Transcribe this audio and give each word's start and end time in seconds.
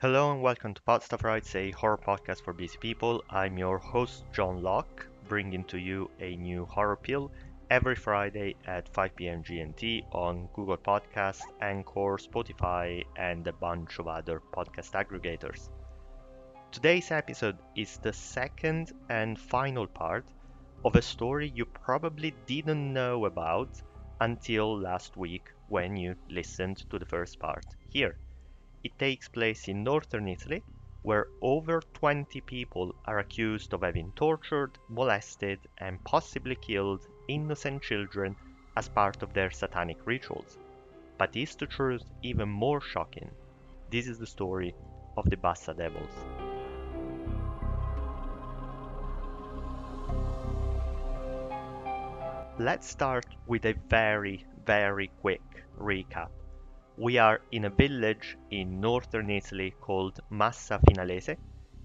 Hello 0.00 0.30
and 0.30 0.40
welcome 0.40 0.74
to 0.74 0.82
Podstafrights, 0.82 1.56
a 1.56 1.72
horror 1.72 1.98
podcast 1.98 2.44
for 2.44 2.52
busy 2.52 2.78
people. 2.78 3.24
I'm 3.30 3.58
your 3.58 3.78
host, 3.78 4.22
John 4.32 4.62
Loc, 4.62 5.04
bringing 5.26 5.64
to 5.64 5.76
you 5.76 6.08
a 6.20 6.36
new 6.36 6.66
horror 6.66 6.94
pill 6.94 7.32
every 7.68 7.96
Friday 7.96 8.54
at 8.64 8.88
5 8.88 9.16
p.m. 9.16 9.42
GMT 9.42 10.04
on 10.14 10.48
Google 10.54 10.76
Podcasts, 10.76 11.42
Anchor, 11.60 12.16
Spotify, 12.16 13.04
and 13.16 13.44
a 13.48 13.52
bunch 13.52 13.98
of 13.98 14.06
other 14.06 14.40
podcast 14.54 14.92
aggregators. 14.92 15.68
Today's 16.70 17.10
episode 17.10 17.58
is 17.74 17.96
the 17.96 18.12
second 18.12 18.92
and 19.08 19.36
final 19.36 19.88
part 19.88 20.26
of 20.84 20.94
a 20.94 21.02
story 21.02 21.52
you 21.56 21.64
probably 21.64 22.36
didn't 22.46 22.92
know 22.92 23.24
about 23.24 23.82
until 24.20 24.78
last 24.78 25.16
week 25.16 25.50
when 25.66 25.96
you 25.96 26.14
listened 26.30 26.88
to 26.88 27.00
the 27.00 27.06
first 27.06 27.40
part 27.40 27.66
here. 27.88 28.16
It 28.84 28.96
takes 28.98 29.28
place 29.28 29.66
in 29.66 29.82
northern 29.82 30.28
Italy, 30.28 30.62
where 31.02 31.26
over 31.42 31.80
20 31.94 32.40
people 32.42 32.94
are 33.06 33.18
accused 33.18 33.74
of 33.74 33.82
having 33.82 34.12
tortured, 34.12 34.78
molested, 34.88 35.66
and 35.78 36.02
possibly 36.04 36.54
killed 36.54 37.06
innocent 37.26 37.82
children 37.82 38.36
as 38.76 38.88
part 38.88 39.22
of 39.22 39.32
their 39.32 39.50
satanic 39.50 40.06
rituals. 40.06 40.58
But 41.18 41.34
is 41.34 41.56
the 41.56 41.66
truth 41.66 42.04
even 42.22 42.48
more 42.48 42.80
shocking? 42.80 43.30
This 43.90 44.06
is 44.06 44.18
the 44.18 44.26
story 44.26 44.74
of 45.16 45.28
the 45.28 45.36
Bassa 45.36 45.74
Devils. 45.74 46.14
Let's 52.60 52.88
start 52.88 53.26
with 53.46 53.66
a 53.66 53.74
very, 53.88 54.44
very 54.64 55.10
quick 55.20 55.42
recap. 55.76 56.28
We 57.00 57.16
are 57.16 57.40
in 57.52 57.64
a 57.64 57.70
village 57.70 58.36
in 58.50 58.80
northern 58.80 59.30
Italy 59.30 59.72
called 59.80 60.18
Massa 60.30 60.80
Finalese. 60.80 61.36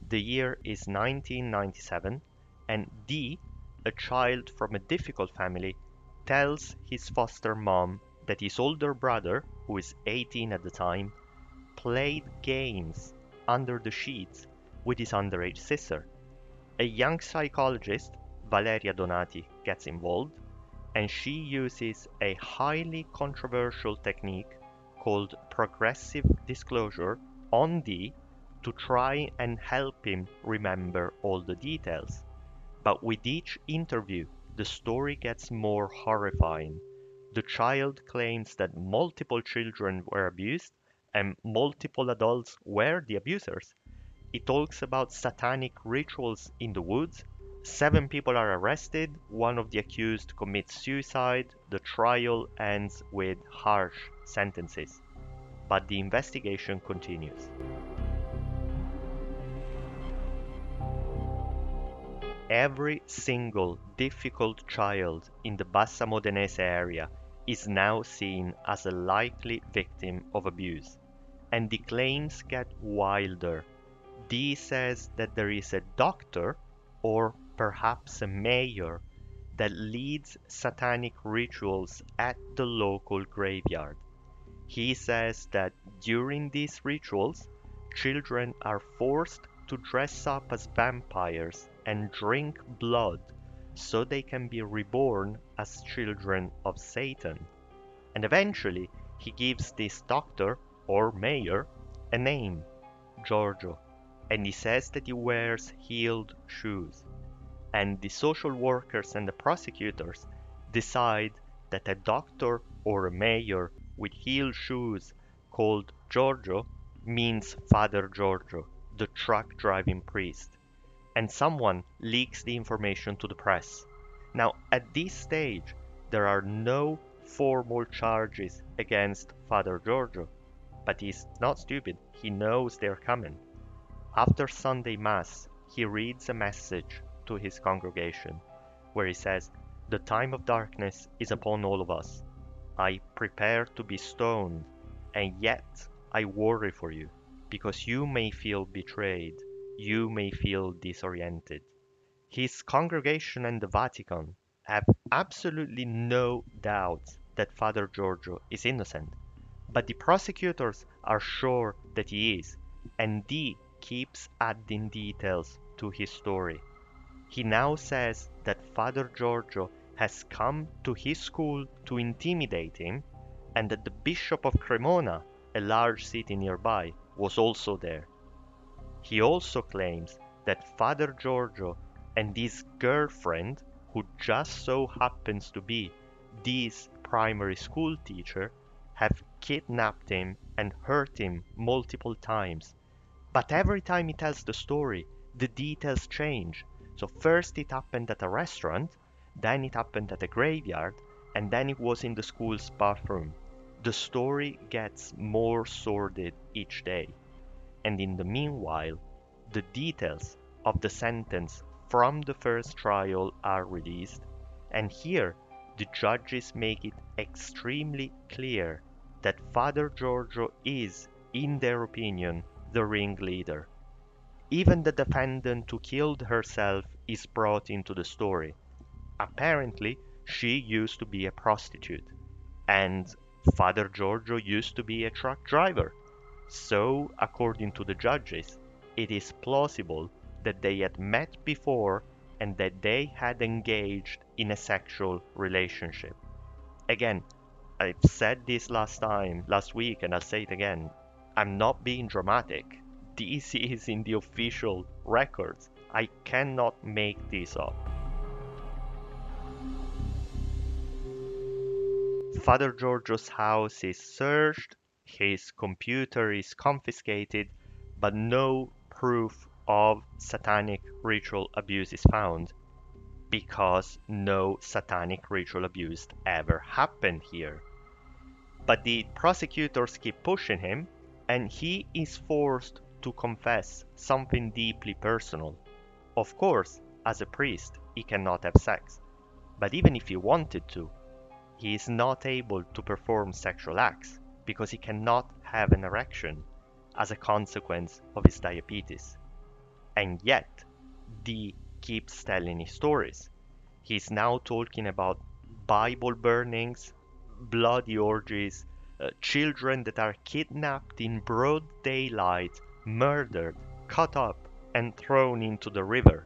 The 0.09 0.19
year 0.19 0.57
is 0.63 0.87
1997, 0.87 2.19
and 2.67 2.89
D, 3.05 3.37
a 3.85 3.91
child 3.91 4.49
from 4.57 4.73
a 4.73 4.79
difficult 4.79 5.29
family, 5.35 5.77
tells 6.25 6.75
his 6.89 7.09
foster 7.09 7.53
mom 7.53 8.01
that 8.25 8.41
his 8.41 8.57
older 8.57 8.95
brother, 8.95 9.43
who 9.67 9.77
is 9.77 9.93
18 10.07 10.51
at 10.51 10.63
the 10.63 10.71
time, 10.71 11.11
played 11.75 12.23
games 12.41 13.13
under 13.47 13.77
the 13.77 13.91
sheets 13.91 14.47
with 14.83 14.97
his 14.97 15.11
underage 15.11 15.59
sister. 15.59 16.07
A 16.79 16.85
young 16.85 17.19
psychologist, 17.19 18.13
Valeria 18.49 18.93
Donati, 18.93 19.47
gets 19.63 19.85
involved, 19.85 20.33
and 20.95 21.07
she 21.07 21.33
uses 21.33 22.07
a 22.19 22.33
highly 22.41 23.05
controversial 23.13 23.95
technique 23.95 24.47
called 25.03 25.35
progressive 25.49 26.25
disclosure 26.47 27.19
on 27.51 27.81
D 27.81 28.13
to 28.63 28.71
try 28.71 29.27
and 29.37 29.59
help 29.59 30.05
him 30.05 30.25
remember 30.43 31.13
all 31.21 31.41
the 31.41 31.55
details. 31.57 32.23
But 32.83 33.03
with 33.03 33.19
each 33.25 33.57
interview, 33.67 34.25
the 34.55 34.63
story 34.63 35.17
gets 35.17 35.51
more 35.51 35.87
horrifying. 35.87 36.79
The 37.33 37.41
child 37.41 38.01
claims 38.07 38.55
that 38.55 38.77
multiple 38.77 39.41
children 39.41 40.03
were 40.05 40.27
abused 40.27 40.71
and 41.13 41.35
multiple 41.43 42.09
adults 42.09 42.57
were 42.63 43.03
the 43.05 43.15
abusers. 43.15 43.75
He 44.31 44.39
talks 44.39 44.81
about 44.81 45.11
satanic 45.11 45.73
rituals 45.83 46.49
in 46.59 46.73
the 46.73 46.81
woods. 46.81 47.25
Seven 47.63 48.09
people 48.09 48.35
are 48.35 48.53
arrested. 48.53 49.17
One 49.29 49.57
of 49.57 49.71
the 49.71 49.79
accused 49.79 50.35
commits 50.35 50.75
suicide. 50.75 51.47
The 51.69 51.79
trial 51.79 52.49
ends 52.59 53.01
with 53.11 53.37
harsh 53.49 53.97
sentences. 54.25 55.01
But 55.69 55.87
the 55.87 55.97
investigation 55.97 56.81
continues. 56.81 57.49
Every 62.49 63.01
single 63.05 63.79
difficult 63.95 64.67
child 64.67 65.29
in 65.45 65.55
the 65.55 65.63
Bassa 65.63 66.05
Modenese 66.05 66.59
area 66.59 67.09
is 67.47 67.67
now 67.67 68.01
seen 68.01 68.53
as 68.67 68.85
a 68.85 68.91
likely 68.91 69.63
victim 69.71 70.25
of 70.35 70.45
abuse. 70.47 70.97
And 71.53 71.69
the 71.69 71.77
claims 71.77 72.43
get 72.43 72.67
wilder. 72.81 73.63
Dee 74.27 74.55
says 74.55 75.09
that 75.15 75.33
there 75.33 75.49
is 75.49 75.73
a 75.73 75.81
doctor, 75.95 76.57
or 77.01 77.33
perhaps 77.57 78.21
a 78.21 78.27
mayor, 78.27 79.01
that 79.57 79.71
leads 79.71 80.37
satanic 80.47 81.13
rituals 81.23 82.01
at 82.17 82.37
the 82.55 82.65
local 82.65 83.23
graveyard. 83.25 83.97
He 84.67 84.93
says 84.93 85.47
that 85.51 85.73
during 86.01 86.49
these 86.49 86.81
rituals, 86.83 87.47
children 87.95 88.53
are 88.63 88.81
forced 88.97 89.41
to 89.67 89.77
dress 89.77 90.25
up 90.25 90.51
as 90.51 90.67
vampires 90.75 91.69
and 91.85 92.11
drink 92.11 92.57
blood 92.79 93.19
so 93.75 94.03
they 94.03 94.21
can 94.21 94.47
be 94.47 94.61
reborn 94.61 95.37
as 95.57 95.83
children 95.83 96.51
of 96.65 96.79
Satan. 96.79 97.45
And 98.15 98.25
eventually, 98.25 98.89
he 99.19 99.31
gives 99.31 99.71
this 99.71 100.01
doctor 100.01 100.57
or 100.87 101.11
mayor 101.11 101.67
a 102.11 102.17
name, 102.17 102.63
Giorgio, 103.25 103.79
and 104.29 104.45
he 104.45 104.51
says 104.51 104.89
that 104.91 105.05
he 105.05 105.13
wears 105.13 105.73
heeled 105.77 106.35
shoes. 106.47 107.03
And 107.73 107.99
the 108.01 108.09
social 108.09 108.51
workers 108.51 109.15
and 109.15 109.27
the 109.27 109.31
prosecutors 109.31 110.27
decide 110.71 111.33
that 111.71 111.87
a 111.87 111.95
doctor 111.95 112.61
or 112.83 113.07
a 113.07 113.11
mayor 113.11 113.71
with 113.97 114.11
heel 114.11 114.51
shoes 114.51 115.13
called 115.49 115.91
Giorgio 116.09 116.67
means 117.05 117.55
Father 117.69 118.07
Giorgio, 118.07 118.67
the 118.97 119.07
truck 119.07 119.57
driving 119.57 120.01
priest. 120.01 120.57
And 121.15 121.29
someone 121.29 121.83
leaks 121.99 122.43
the 122.43 122.55
information 122.55 123.15
to 123.17 123.27
the 123.27 123.35
press. 123.35 123.85
Now, 124.33 124.53
at 124.71 124.93
this 124.93 125.13
stage, 125.13 125.75
there 126.09 126.27
are 126.27 126.41
no 126.41 126.99
formal 127.25 127.85
charges 127.85 128.61
against 128.77 129.33
Father 129.49 129.81
Giorgio, 129.83 130.27
but 130.85 130.99
he's 130.99 131.25
not 131.39 131.59
stupid. 131.59 131.97
He 132.11 132.29
knows 132.29 132.77
they're 132.77 132.95
coming. 132.95 133.37
After 134.15 134.47
Sunday 134.47 134.95
Mass, 134.95 135.47
he 135.75 135.85
reads 135.85 136.29
a 136.29 136.33
message 136.33 137.01
to 137.25 137.35
his 137.35 137.59
congregation 137.59 138.39
where 138.93 139.07
he 139.07 139.13
says, 139.13 139.51
The 139.89 139.99
time 139.99 140.33
of 140.33 140.45
darkness 140.45 141.07
is 141.19 141.31
upon 141.31 141.65
all 141.65 141.81
of 141.81 141.89
us. 141.89 142.23
I 142.77 142.99
prepare 143.15 143.65
to 143.65 143.83
be 143.83 143.97
stoned, 143.97 144.65
and 145.13 145.33
yet 145.41 145.65
I 146.11 146.25
worry 146.25 146.71
for 146.71 146.91
you, 146.91 147.09
because 147.49 147.87
you 147.87 148.05
may 148.05 148.31
feel 148.31 148.65
betrayed, 148.65 149.35
you 149.77 150.09
may 150.09 150.31
feel 150.31 150.71
disoriented. 150.71 151.61
His 152.29 152.61
congregation 152.61 153.45
and 153.45 153.61
the 153.61 153.67
Vatican 153.67 154.35
have 154.63 154.85
absolutely 155.11 155.85
no 155.85 156.43
doubt 156.61 157.03
that 157.35 157.57
Father 157.57 157.87
Giorgio 157.87 158.39
is 158.49 158.65
innocent, 158.65 159.09
but 159.71 159.87
the 159.87 159.93
prosecutors 159.93 160.85
are 161.03 161.19
sure 161.19 161.75
that 161.95 162.09
he 162.09 162.39
is, 162.39 162.57
and 162.99 163.25
Dee 163.27 163.57
keeps 163.81 164.29
adding 164.39 164.89
details 164.89 165.59
to 165.77 165.89
his 165.89 166.11
story. 166.11 166.59
He 167.33 167.41
now 167.41 167.73
says 167.75 168.29
that 168.43 168.63
Father 168.75 169.09
Giorgio 169.17 169.71
has 169.95 170.21
come 170.21 170.67
to 170.83 170.93
his 170.93 171.19
school 171.19 171.65
to 171.85 171.97
intimidate 171.97 172.77
him, 172.77 173.03
and 173.55 173.67
that 173.71 173.83
the 173.83 173.89
Bishop 173.89 174.45
of 174.45 174.59
Cremona, 174.59 175.23
a 175.55 175.59
large 175.59 176.05
city 176.05 176.35
nearby, 176.35 176.93
was 177.17 177.39
also 177.39 177.75
there. 177.75 178.07
He 179.01 179.19
also 179.19 179.63
claims 179.63 180.19
that 180.45 180.77
Father 180.77 181.11
Giorgio 181.19 181.75
and 182.15 182.37
his 182.37 182.65
girlfriend, 182.77 183.63
who 183.91 184.03
just 184.19 184.63
so 184.63 184.85
happens 184.85 185.49
to 185.53 185.61
be 185.61 185.91
Dee's 186.43 186.87
primary 187.01 187.55
school 187.55 187.97
teacher, 188.05 188.51
have 188.93 189.23
kidnapped 189.41 190.07
him 190.07 190.37
and 190.59 190.71
hurt 190.83 191.17
him 191.17 191.43
multiple 191.55 192.13
times. 192.13 192.75
But 193.31 193.51
every 193.51 193.81
time 193.81 194.07
he 194.07 194.13
tells 194.13 194.43
the 194.43 194.53
story, 194.53 195.07
the 195.33 195.47
details 195.47 196.05
change. 196.05 196.63
So 196.95 197.07
first 197.07 197.57
it 197.57 197.71
happened 197.71 198.11
at 198.11 198.21
a 198.21 198.29
restaurant, 198.29 198.95
then 199.35 199.63
it 199.63 199.73
happened 199.73 200.11
at 200.11 200.23
a 200.23 200.27
graveyard, 200.27 200.95
and 201.35 201.49
then 201.49 201.69
it 201.69 201.79
was 201.79 202.03
in 202.03 202.13
the 202.13 202.23
school's 202.23 202.69
bathroom. 202.69 203.33
The 203.83 203.93
story 203.93 204.59
gets 204.69 205.13
more 205.17 205.65
sordid 205.65 206.33
each 206.53 206.83
day. 206.83 207.09
And 207.83 207.99
in 207.99 208.15
the 208.15 208.23
meanwhile, 208.23 208.97
the 209.51 209.63
details 209.73 210.37
of 210.65 210.79
the 210.81 210.89
sentence 210.89 211.63
from 211.89 212.21
the 212.21 212.33
first 212.33 212.77
trial 212.77 213.33
are 213.43 213.65
released, 213.65 214.21
and 214.71 214.91
here 214.91 215.35
the 215.77 215.85
judges 215.93 216.55
make 216.55 216.85
it 216.85 216.93
extremely 217.17 218.11
clear 218.29 218.81
that 219.21 219.39
Father 219.51 219.89
Giorgio 219.89 220.51
is, 220.63 221.07
in 221.33 221.59
their 221.59 221.83
opinion, 221.83 222.43
the 222.71 222.85
ringleader. 222.85 223.67
Even 224.53 224.83
the 224.83 224.91
defendant 224.91 225.71
who 225.71 225.79
killed 225.79 226.21
herself 226.21 226.85
is 227.07 227.25
brought 227.25 227.71
into 227.71 227.95
the 227.95 228.03
story. 228.03 228.53
Apparently, 229.19 229.97
she 230.25 230.57
used 230.59 230.99
to 230.99 231.07
be 231.07 231.25
a 231.25 231.31
prostitute, 231.31 232.05
and 232.67 233.07
Father 233.55 233.89
Giorgio 233.89 234.37
used 234.37 234.75
to 234.75 234.83
be 234.83 235.05
a 235.05 235.09
truck 235.09 235.43
driver. 235.43 235.91
So, 236.49 237.09
according 237.17 237.71
to 237.71 237.83
the 237.83 237.95
judges, 237.95 238.59
it 238.95 239.09
is 239.09 239.31
plausible 239.41 240.11
that 240.43 240.61
they 240.61 240.77
had 240.77 240.99
met 240.99 241.35
before 241.43 242.03
and 242.39 242.55
that 242.57 242.79
they 242.79 243.11
had 243.15 243.41
engaged 243.41 244.19
in 244.37 244.51
a 244.51 244.55
sexual 244.55 245.23
relationship. 245.33 246.15
Again, 246.89 247.23
I've 247.79 247.95
said 248.05 248.45
this 248.45 248.69
last 248.69 248.99
time, 248.99 249.45
last 249.47 249.73
week, 249.73 250.03
and 250.03 250.13
I'll 250.13 250.21
say 250.21 250.43
it 250.43 250.51
again. 250.51 250.91
I'm 251.35 251.57
not 251.57 251.83
being 251.83 252.05
dramatic. 252.05 252.82
This 253.15 253.53
is 253.53 253.89
in 253.89 254.03
the 254.03 254.13
official 254.13 254.85
records. 255.05 255.69
I 255.93 256.09
cannot 256.23 256.83
make 256.83 257.17
this 257.29 257.55
up. 257.55 257.75
Father 262.41 262.71
Giorgio's 262.71 263.29
house 263.29 263.83
is 263.83 263.97
searched, 263.97 264.75
his 265.05 265.51
computer 265.51 266.31
is 266.31 266.53
confiscated, 266.53 267.49
but 267.99 268.15
no 268.15 268.73
proof 268.89 269.47
of 269.67 270.01
satanic 270.17 270.81
ritual 271.03 271.49
abuse 271.53 271.93
is 271.93 272.01
found 272.11 272.51
because 273.29 273.97
no 274.07 274.57
satanic 274.61 275.29
ritual 275.29 275.65
abuse 275.65 276.07
ever 276.25 276.59
happened 276.59 277.21
here. 277.31 277.61
But 278.65 278.83
the 278.83 279.05
prosecutors 279.15 279.97
keep 279.97 280.21
pushing 280.23 280.59
him, 280.59 280.87
and 281.29 281.49
he 281.49 281.85
is 281.93 282.17
forced 282.17 282.81
to 283.03 283.13
confess 283.13 283.85
something 283.95 284.51
deeply 284.51 284.95
personal. 284.95 285.55
Of 286.17 286.35
course, 286.37 286.81
as 287.05 287.21
a 287.21 287.25
priest, 287.25 287.79
he 287.95 288.03
cannot 288.03 288.43
have 288.43 288.55
sex, 288.57 288.99
but 289.59 289.73
even 289.73 289.95
if 289.95 290.07
he 290.07 290.15
wanted 290.15 290.67
to, 290.69 290.89
he 291.57 291.75
is 291.75 291.87
not 291.87 292.25
able 292.25 292.63
to 292.63 292.81
perform 292.81 293.31
sexual 293.31 293.79
acts 293.79 294.19
because 294.45 294.71
he 294.71 294.77
cannot 294.77 295.29
have 295.43 295.71
an 295.71 295.83
erection 295.83 296.43
as 296.97 297.11
a 297.11 297.15
consequence 297.15 298.01
of 298.15 298.25
his 298.25 298.39
diabetes. 298.39 299.17
And 299.95 300.19
yet, 300.23 300.63
Dee 301.23 301.55
keeps 301.81 302.23
telling 302.23 302.59
his 302.59 302.71
stories. 302.71 303.29
He's 303.83 304.09
now 304.11 304.39
talking 304.39 304.87
about 304.87 305.21
Bible 305.67 306.15
burnings, 306.15 306.93
bloody 307.39 307.97
orgies, 307.97 308.65
uh, 308.99 309.09
children 309.21 309.83
that 309.83 309.99
are 309.99 310.15
kidnapped 310.23 311.01
in 311.01 311.19
broad 311.19 311.63
daylight, 311.83 312.59
murdered, 312.85 313.55
cut 313.87 314.15
up, 314.15 314.47
and 314.75 314.95
thrown 314.97 315.41
into 315.41 315.69
the 315.69 315.83
river. 315.83 316.25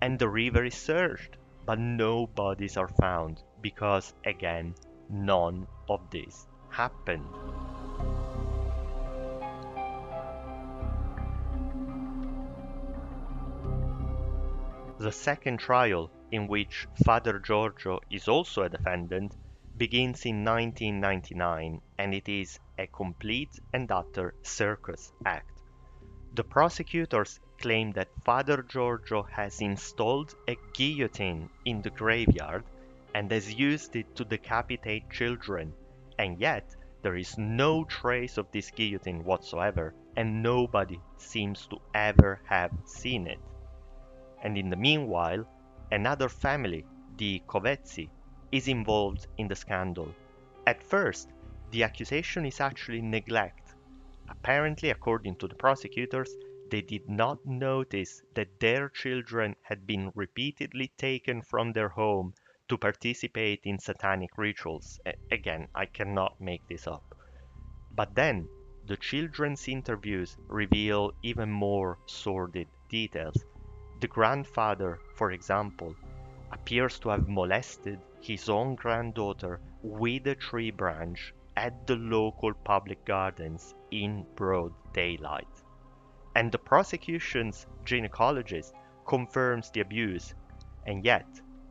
And 0.00 0.18
the 0.18 0.28
river 0.28 0.64
is 0.64 0.74
searched, 0.74 1.36
but 1.66 1.78
no 1.78 2.26
bodies 2.26 2.76
are 2.76 2.88
found 2.88 3.42
because, 3.60 4.14
again, 4.24 4.74
none 5.08 5.66
of 5.88 6.08
this 6.10 6.46
happened. 6.70 7.26
The 14.98 15.12
second 15.12 15.58
trial, 15.58 16.10
in 16.32 16.48
which 16.48 16.88
Father 17.04 17.38
Giorgio 17.38 18.00
is 18.10 18.26
also 18.26 18.62
a 18.62 18.68
defendant, 18.68 19.36
begins 19.76 20.26
in 20.26 20.44
1999 20.44 21.80
and 21.98 22.14
it 22.14 22.28
is 22.28 22.58
a 22.78 22.88
complete 22.88 23.60
and 23.72 23.90
utter 23.92 24.34
circus 24.42 25.12
act. 25.24 25.57
The 26.34 26.44
prosecutors 26.44 27.40
claim 27.58 27.92
that 27.92 28.08
Father 28.24 28.62
Giorgio 28.62 29.22
has 29.24 29.60
installed 29.60 30.34
a 30.48 30.56
guillotine 30.74 31.50
in 31.64 31.82
the 31.82 31.90
graveyard 31.90 32.64
and 33.14 33.30
has 33.30 33.52
used 33.54 33.96
it 33.96 34.14
to 34.16 34.24
decapitate 34.24 35.10
children, 35.10 35.74
and 36.18 36.38
yet 36.40 36.74
there 37.02 37.16
is 37.16 37.36
no 37.38 37.84
trace 37.84 38.38
of 38.38 38.50
this 38.52 38.70
guillotine 38.70 39.24
whatsoever, 39.24 39.94
and 40.16 40.42
nobody 40.42 41.00
seems 41.16 41.66
to 41.66 41.78
ever 41.94 42.40
have 42.44 42.72
seen 42.84 43.26
it 43.26 43.40
and 44.42 44.56
in 44.56 44.70
the 44.70 44.76
meanwhile, 44.76 45.44
another 45.90 46.28
family, 46.28 46.84
the 47.16 47.42
Covezzi, 47.46 48.10
is 48.52 48.68
involved 48.68 49.26
in 49.36 49.48
the 49.48 49.56
scandal. 49.56 50.14
At 50.66 50.82
first, 50.82 51.32
the 51.70 51.82
accusation 51.82 52.46
is 52.46 52.60
actually 52.60 53.02
neglect. 53.02 53.67
Apparently, 54.30 54.90
according 54.90 55.36
to 55.36 55.48
the 55.48 55.54
prosecutors, 55.54 56.36
they 56.70 56.82
did 56.82 57.08
not 57.08 57.44
notice 57.46 58.22
that 58.34 58.60
their 58.60 58.90
children 58.90 59.56
had 59.62 59.86
been 59.86 60.12
repeatedly 60.14 60.92
taken 60.98 61.40
from 61.40 61.72
their 61.72 61.88
home 61.88 62.34
to 62.68 62.76
participate 62.76 63.60
in 63.64 63.78
satanic 63.78 64.36
rituals. 64.36 65.00
Again, 65.30 65.68
I 65.74 65.86
cannot 65.86 66.40
make 66.40 66.66
this 66.68 66.86
up. 66.86 67.04
But 67.94 68.14
then, 68.14 68.48
the 68.86 68.96
children's 68.96 69.66
interviews 69.66 70.36
reveal 70.48 71.12
even 71.22 71.50
more 71.50 71.98
sordid 72.06 72.68
details. 72.88 73.42
The 74.00 74.08
grandfather, 74.08 74.98
for 75.16 75.32
example, 75.32 75.94
appears 76.52 76.98
to 77.00 77.08
have 77.08 77.28
molested 77.28 78.00
his 78.20 78.48
own 78.48 78.74
granddaughter 78.74 79.60
with 79.82 80.26
a 80.26 80.34
tree 80.34 80.70
branch 80.70 81.32
at 81.58 81.88
the 81.88 81.96
local 81.96 82.54
public 82.54 83.04
gardens 83.04 83.74
in 83.90 84.24
broad 84.36 84.72
daylight. 84.92 85.54
And 86.36 86.52
the 86.52 86.58
prosecution's 86.58 87.66
gynecologist 87.84 88.74
confirms 89.08 89.68
the 89.72 89.80
abuse, 89.80 90.34
and 90.86 91.04
yet 91.04 91.26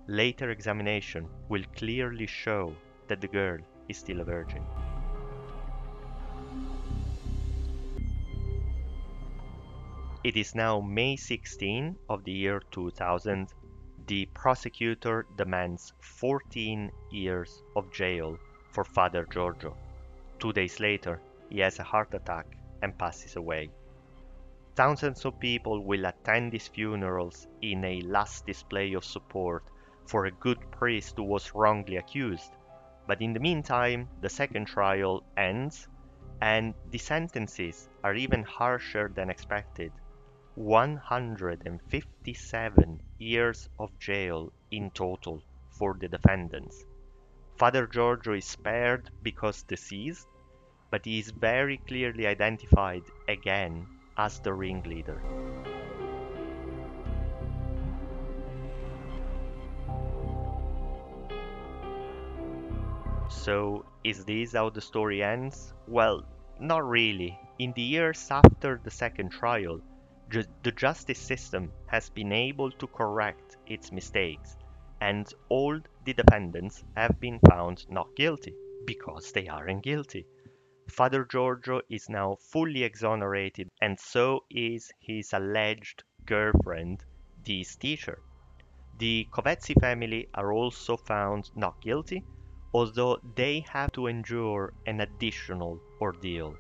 later 0.08 0.50
examination 0.52 1.30
will 1.48 1.64
clearly 1.78 2.28
show 2.28 2.76
that 3.08 3.22
the 3.22 3.30
girl 3.30 3.60
is 3.88 3.98
still 3.98 4.20
a 4.20 4.26
virgin. 4.26 4.62
It 10.26 10.36
is 10.36 10.54
now 10.54 10.82
May 10.82 11.16
16 11.16 11.96
of 12.10 12.26
the 12.26 12.34
year 12.34 12.62
2000. 12.72 13.54
The 14.08 14.26
prosecutor 14.34 15.26
demands 15.38 15.94
14 16.02 16.92
years 17.10 17.64
of 17.78 17.90
jail 17.94 18.38
for 18.78 18.84
Father 18.84 19.26
Giorgio. 19.34 19.76
Two 20.38 20.54
days 20.54 20.80
later, 20.80 21.20
he 21.50 21.58
has 21.62 21.80
a 21.80 21.84
heart 21.84 22.14
attack 22.14 22.46
and 22.84 22.96
passes 22.96 23.36
away. 23.36 23.72
Thousands 24.76 25.26
of 25.26 25.40
people 25.40 25.84
will 25.84 26.06
attend 26.06 26.54
his 26.54 26.68
funerals 26.68 27.48
in 27.64 27.84
a 27.84 28.02
last 28.02 28.46
display 28.46 28.94
of 28.94 29.04
support 29.04 29.64
for 30.06 30.28
a 30.28 30.38
good 30.46 30.60
priest 30.70 31.16
who 31.16 31.24
was 31.24 31.56
wrongly 31.56 31.96
accused. 31.96 32.52
But 33.08 33.20
in 33.20 33.34
the 33.34 33.40
meantime, 33.40 34.10
the 34.22 34.30
second 34.30 34.68
trial 34.68 35.24
ends 35.36 35.88
and 36.40 36.76
the 36.92 37.00
sentences 37.00 37.90
are 38.04 38.14
even 38.14 38.44
harsher 38.44 39.12
than 39.12 39.32
expected. 39.32 39.92
157 40.54 43.02
years 43.18 43.70
of 43.80 43.98
jail 43.98 44.54
in 44.70 44.92
total 44.92 45.42
for 45.72 45.96
the 46.00 46.08
defendants. 46.08 46.86
Father 47.58 47.88
Giorgio 47.88 48.34
is 48.34 48.46
spared 48.46 49.10
because 49.24 49.64
deceased, 49.64 50.28
but 50.92 51.04
he 51.04 51.18
is 51.18 51.32
very 51.32 51.78
clearly 51.88 52.28
identified 52.28 53.02
again 53.28 53.88
as 54.16 54.40
the 54.40 54.54
ringleader. 54.54 55.20
So, 63.30 63.86
is 64.04 64.24
this 64.24 64.54
how 64.54 64.70
the 64.70 64.82
story 64.82 65.24
ends? 65.24 65.74
Well, 65.88 66.26
not 66.60 66.88
really. 66.88 67.40
In 67.58 67.74
the 67.74 67.82
years 67.82 68.30
after 68.30 68.80
the 68.84 68.92
second 68.92 69.32
trial, 69.32 69.82
Ju- 70.30 70.44
the 70.62 70.72
justice 70.72 71.20
system 71.20 71.72
has 71.88 72.10
been 72.10 72.32
able 72.32 72.70
to 72.70 72.88
correct 72.88 73.58
its 73.66 73.92
mistakes, 73.92 74.58
and 75.02 75.34
all 75.50 75.80
the 76.08 76.14
defendants 76.14 76.86
have 76.96 77.20
been 77.20 77.38
found 77.50 77.86
not 77.90 78.16
guilty 78.16 78.56
because 78.86 79.34
they 79.34 79.50
aren't 79.50 79.84
guilty. 79.84 80.26
Father 80.90 81.26
Giorgio 81.26 81.82
is 81.90 82.08
now 82.08 82.38
fully 82.40 82.84
exonerated, 82.86 83.68
and 83.82 84.00
so 84.00 84.46
is 84.50 84.90
his 85.02 85.34
alleged 85.34 86.06
girlfriend, 86.26 87.04
this 87.46 87.76
teacher. 87.76 88.20
The 89.00 89.28
Covezzi 89.34 89.74
family 89.82 90.30
are 90.34 90.54
also 90.54 90.96
found 90.96 91.52
not 91.58 91.82
guilty, 91.82 92.24
although 92.74 93.18
they 93.36 93.66
have 93.70 93.92
to 93.92 94.08
endure 94.08 94.72
an 94.86 95.02
additional 95.02 95.82
ordeal. 96.00 96.56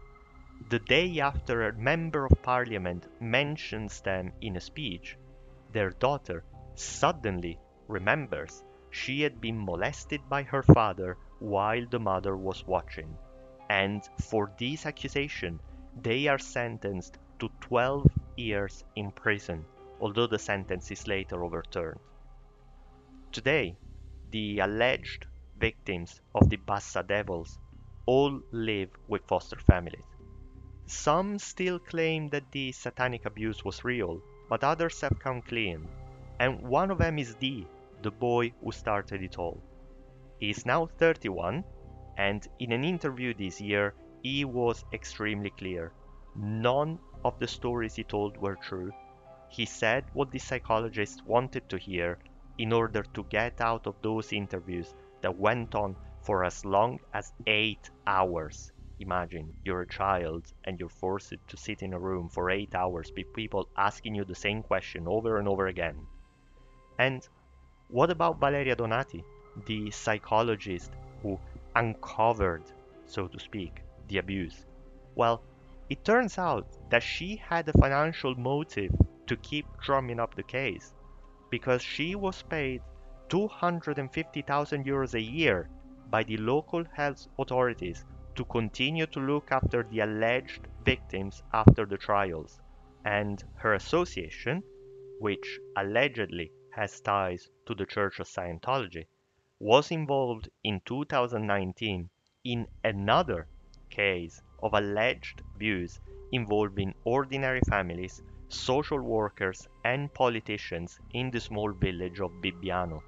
The 0.67 0.79
day 0.79 1.21
after 1.21 1.69
a 1.69 1.77
member 1.79 2.25
of 2.25 2.43
parliament 2.43 3.07
mentions 3.21 4.01
them 4.01 4.33
in 4.41 4.57
a 4.57 4.61
speech, 4.61 5.17
their 5.71 5.91
daughter 5.91 6.43
suddenly 6.75 7.57
remembers 7.87 8.61
she 8.97 9.21
had 9.21 9.39
been 9.39 9.63
molested 9.63 10.21
by 10.27 10.41
her 10.41 10.63
father 10.63 11.17
while 11.39 11.85
the 11.91 11.99
mother 11.99 12.35
was 12.35 12.65
watching. 12.65 13.15
And 13.69 14.01
for 14.29 14.51
this 14.57 14.85
accusation, 14.87 15.59
they 16.01 16.27
are 16.27 16.39
sentenced 16.39 17.19
to 17.39 17.49
12 17.61 18.09
years 18.37 18.83
in 18.95 19.11
prison, 19.11 19.63
although 20.01 20.25
the 20.25 20.39
sentence 20.39 20.89
is 20.89 21.07
later 21.07 21.43
overturned. 21.43 21.99
Today, 23.31 23.77
the 24.31 24.59
alleged 24.59 25.27
victims 25.59 26.21
of 26.33 26.49
the 26.49 26.57
Bassa 26.57 27.03
Devils 27.03 27.59
all 28.07 28.41
live 28.51 28.89
with 29.07 29.27
foster 29.27 29.59
families. 29.59 30.09
Some 30.87 31.37
still 31.37 31.77
claim 31.77 32.29
that 32.29 32.51
the 32.51 32.71
satanic 32.71 33.25
abuse 33.25 33.63
was 33.63 33.83
real, 33.83 34.21
but 34.49 34.63
others 34.63 35.01
have 35.01 35.19
come 35.19 35.41
clean. 35.41 35.87
And 36.39 36.61
one 36.61 36.89
of 36.89 36.97
them 36.97 37.19
is 37.19 37.35
D, 37.35 37.67
the 38.01 38.11
boy 38.11 38.53
who 38.63 38.71
started 38.71 39.21
it 39.21 39.37
all. 39.37 39.61
He 40.39 40.49
is 40.49 40.65
now 40.65 40.85
31, 40.85 41.63
and 42.17 42.47
in 42.59 42.71
an 42.71 42.83
interview 42.83 43.33
this 43.33 43.59
year, 43.59 43.93
he 44.21 44.45
was 44.45 44.85
extremely 44.93 45.49
clear. 45.51 45.93
None 46.35 46.99
of 47.23 47.39
the 47.39 47.47
stories 47.47 47.95
he 47.95 48.03
told 48.03 48.37
were 48.37 48.55
true. 48.55 48.91
He 49.49 49.65
said 49.65 50.05
what 50.13 50.31
the 50.31 50.39
psychologist 50.39 51.25
wanted 51.25 51.69
to 51.69 51.77
hear 51.77 52.19
in 52.57 52.73
order 52.73 53.03
to 53.03 53.23
get 53.25 53.61
out 53.61 53.87
of 53.87 54.01
those 54.01 54.33
interviews 54.33 54.93
that 55.21 55.37
went 55.37 55.75
on 55.75 55.95
for 56.21 56.43
as 56.43 56.65
long 56.65 56.99
as 57.13 57.33
eight 57.45 57.89
hours. 58.05 58.71
Imagine 58.99 59.53
you're 59.63 59.81
a 59.81 59.87
child 59.87 60.51
and 60.63 60.79
you're 60.79 60.89
forced 60.89 61.33
to 61.47 61.57
sit 61.57 61.83
in 61.83 61.93
a 61.93 61.99
room 61.99 62.29
for 62.29 62.49
eight 62.49 62.73
hours 62.73 63.11
with 63.15 63.31
people 63.33 63.69
asking 63.77 64.15
you 64.15 64.25
the 64.25 64.35
same 64.35 64.63
question 64.63 65.07
over 65.07 65.37
and 65.37 65.47
over 65.47 65.67
again. 65.67 66.05
And 66.99 67.27
what 67.89 68.09
about 68.09 68.39
Valeria 68.39 68.75
Donati, 68.75 69.23
the 69.65 69.89
psychologist 69.91 70.91
who 71.21 71.39
uncovered, 71.75 72.63
so 73.05 73.27
to 73.27 73.39
speak, 73.39 73.81
the 74.09 74.17
abuse? 74.17 74.65
Well, 75.15 75.41
it 75.89 76.03
turns 76.03 76.37
out 76.37 76.67
that 76.89 77.01
she 77.01 77.37
had 77.37 77.67
a 77.69 77.73
financial 77.73 78.35
motive 78.35 78.91
to 79.27 79.37
keep 79.37 79.65
drumming 79.81 80.19
up 80.19 80.35
the 80.35 80.43
case 80.43 80.93
because 81.49 81.81
she 81.81 82.15
was 82.15 82.41
paid 82.43 82.81
250,000 83.29 84.85
euros 84.85 85.13
a 85.13 85.21
year 85.21 85.69
by 86.09 86.23
the 86.23 86.37
local 86.37 86.83
health 86.93 87.27
authorities 87.39 88.05
to 88.35 88.45
continue 88.45 89.05
to 89.07 89.19
look 89.19 89.51
after 89.51 89.83
the 89.83 90.01
alleged 90.01 90.67
victims 90.85 91.41
after 91.53 91.85
the 91.85 91.97
trials. 91.97 92.59
And 93.05 93.43
her 93.55 93.73
association, 93.73 94.61
which 95.19 95.59
allegedly 95.77 96.51
has 96.77 97.01
ties 97.01 97.49
to 97.65 97.73
the 97.73 97.85
Church 97.85 98.19
of 98.19 98.27
Scientology, 98.27 99.07
was 99.59 99.89
involved 99.89 100.47
in 100.63 100.79
2019 100.85 102.07
in 102.43 102.67
another 102.83 103.47
case 103.89 104.41
of 104.61 104.73
alleged 104.73 105.41
abuse 105.55 105.99
involving 106.31 106.93
ordinary 107.03 107.61
families, 107.67 108.21
social 108.49 109.01
workers, 109.01 109.67
and 109.83 110.13
politicians 110.13 110.99
in 111.13 111.31
the 111.31 111.39
small 111.39 111.71
village 111.71 112.19
of 112.19 112.31
Bibbiano. 112.43 113.01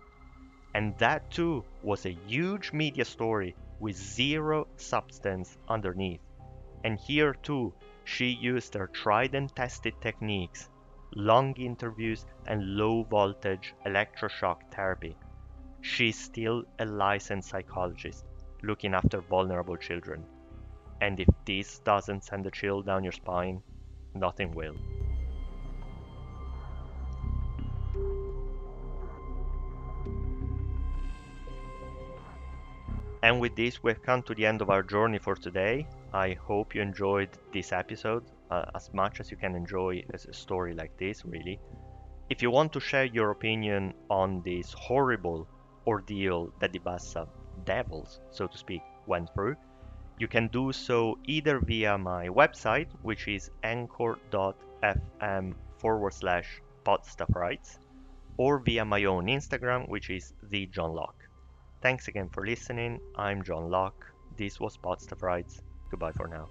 And 0.73 0.97
that 0.97 1.29
too 1.29 1.63
was 1.83 2.05
a 2.05 2.17
huge 2.27 2.73
media 2.73 3.05
story 3.05 3.55
with 3.79 3.95
zero 3.95 4.67
substance 4.77 5.57
underneath. 5.67 6.21
And 6.83 6.99
here 6.99 7.33
too, 7.33 7.73
she 8.03 8.27
used 8.27 8.73
her 8.73 8.87
tried 8.87 9.35
and 9.35 9.55
tested 9.55 9.93
techniques, 10.01 10.69
long 11.15 11.53
interviews, 11.55 12.25
and 12.47 12.75
low 12.77 13.03
voltage 13.03 13.73
electroshock 13.85 14.57
therapy. 14.71 15.15
She's 15.81 16.19
still 16.19 16.63
a 16.79 16.85
licensed 16.85 17.49
psychologist 17.49 18.25
looking 18.63 18.93
after 18.93 19.21
vulnerable 19.21 19.77
children. 19.77 20.25
And 21.01 21.19
if 21.19 21.27
this 21.45 21.79
doesn't 21.79 22.23
send 22.23 22.45
a 22.45 22.51
chill 22.51 22.81
down 22.81 23.03
your 23.03 23.13
spine, 23.13 23.61
nothing 24.13 24.51
will. 24.51 24.75
And 33.21 33.39
with 33.39 33.55
this, 33.55 33.83
we've 33.83 34.01
come 34.01 34.23
to 34.23 34.33
the 34.33 34.45
end 34.45 34.61
of 34.61 34.69
our 34.69 34.83
journey 34.83 35.17
for 35.17 35.35
today. 35.35 35.87
I 36.13 36.33
hope 36.33 36.73
you 36.73 36.81
enjoyed 36.81 37.29
this 37.51 37.71
episode 37.71 38.23
uh, 38.51 38.65
as 38.75 38.89
much 38.93 39.19
as 39.19 39.31
you 39.31 39.37
can 39.37 39.55
enjoy 39.55 40.03
a 40.13 40.33
story 40.33 40.73
like 40.73 40.97
this, 40.97 41.23
really. 41.25 41.59
If 42.29 42.41
you 42.41 42.51
want 42.51 42.73
to 42.73 42.79
share 42.79 43.05
your 43.05 43.31
opinion 43.31 43.93
on 44.09 44.41
this 44.43 44.73
horrible 44.73 45.47
ordeal 45.87 46.53
that 46.59 46.71
the 46.71 46.79
Bassa 46.79 47.27
devils, 47.65 48.19
so 48.29 48.47
to 48.47 48.57
speak, 48.57 48.81
went 49.07 49.33
through, 49.33 49.55
you 50.19 50.27
can 50.27 50.47
do 50.49 50.71
so 50.71 51.17
either 51.25 51.59
via 51.59 51.97
my 51.97 52.27
website, 52.27 52.87
which 53.01 53.27
is 53.27 53.49
anchor.fm 53.63 55.53
forward 55.77 56.13
slash 56.13 56.61
podstafrights, 56.85 57.79
or 58.37 58.59
via 58.59 58.85
my 58.85 59.05
own 59.05 59.25
Instagram, 59.27 59.87
which 59.89 60.09
is 60.09 60.33
the 60.49 60.65
John 60.67 60.93
Loc. 60.93 61.15
Thanks 61.81 62.09
again 62.09 62.29
for 62.29 62.45
listening. 62.45 62.99
I'm 63.15 63.43
John 63.43 63.69
Loc. 63.69 64.05
This 64.37 64.59
was 64.59 64.77
Podstafrights. 64.77 65.61
Goodbye 65.89 66.11
for 66.11 66.27
now. 66.27 66.49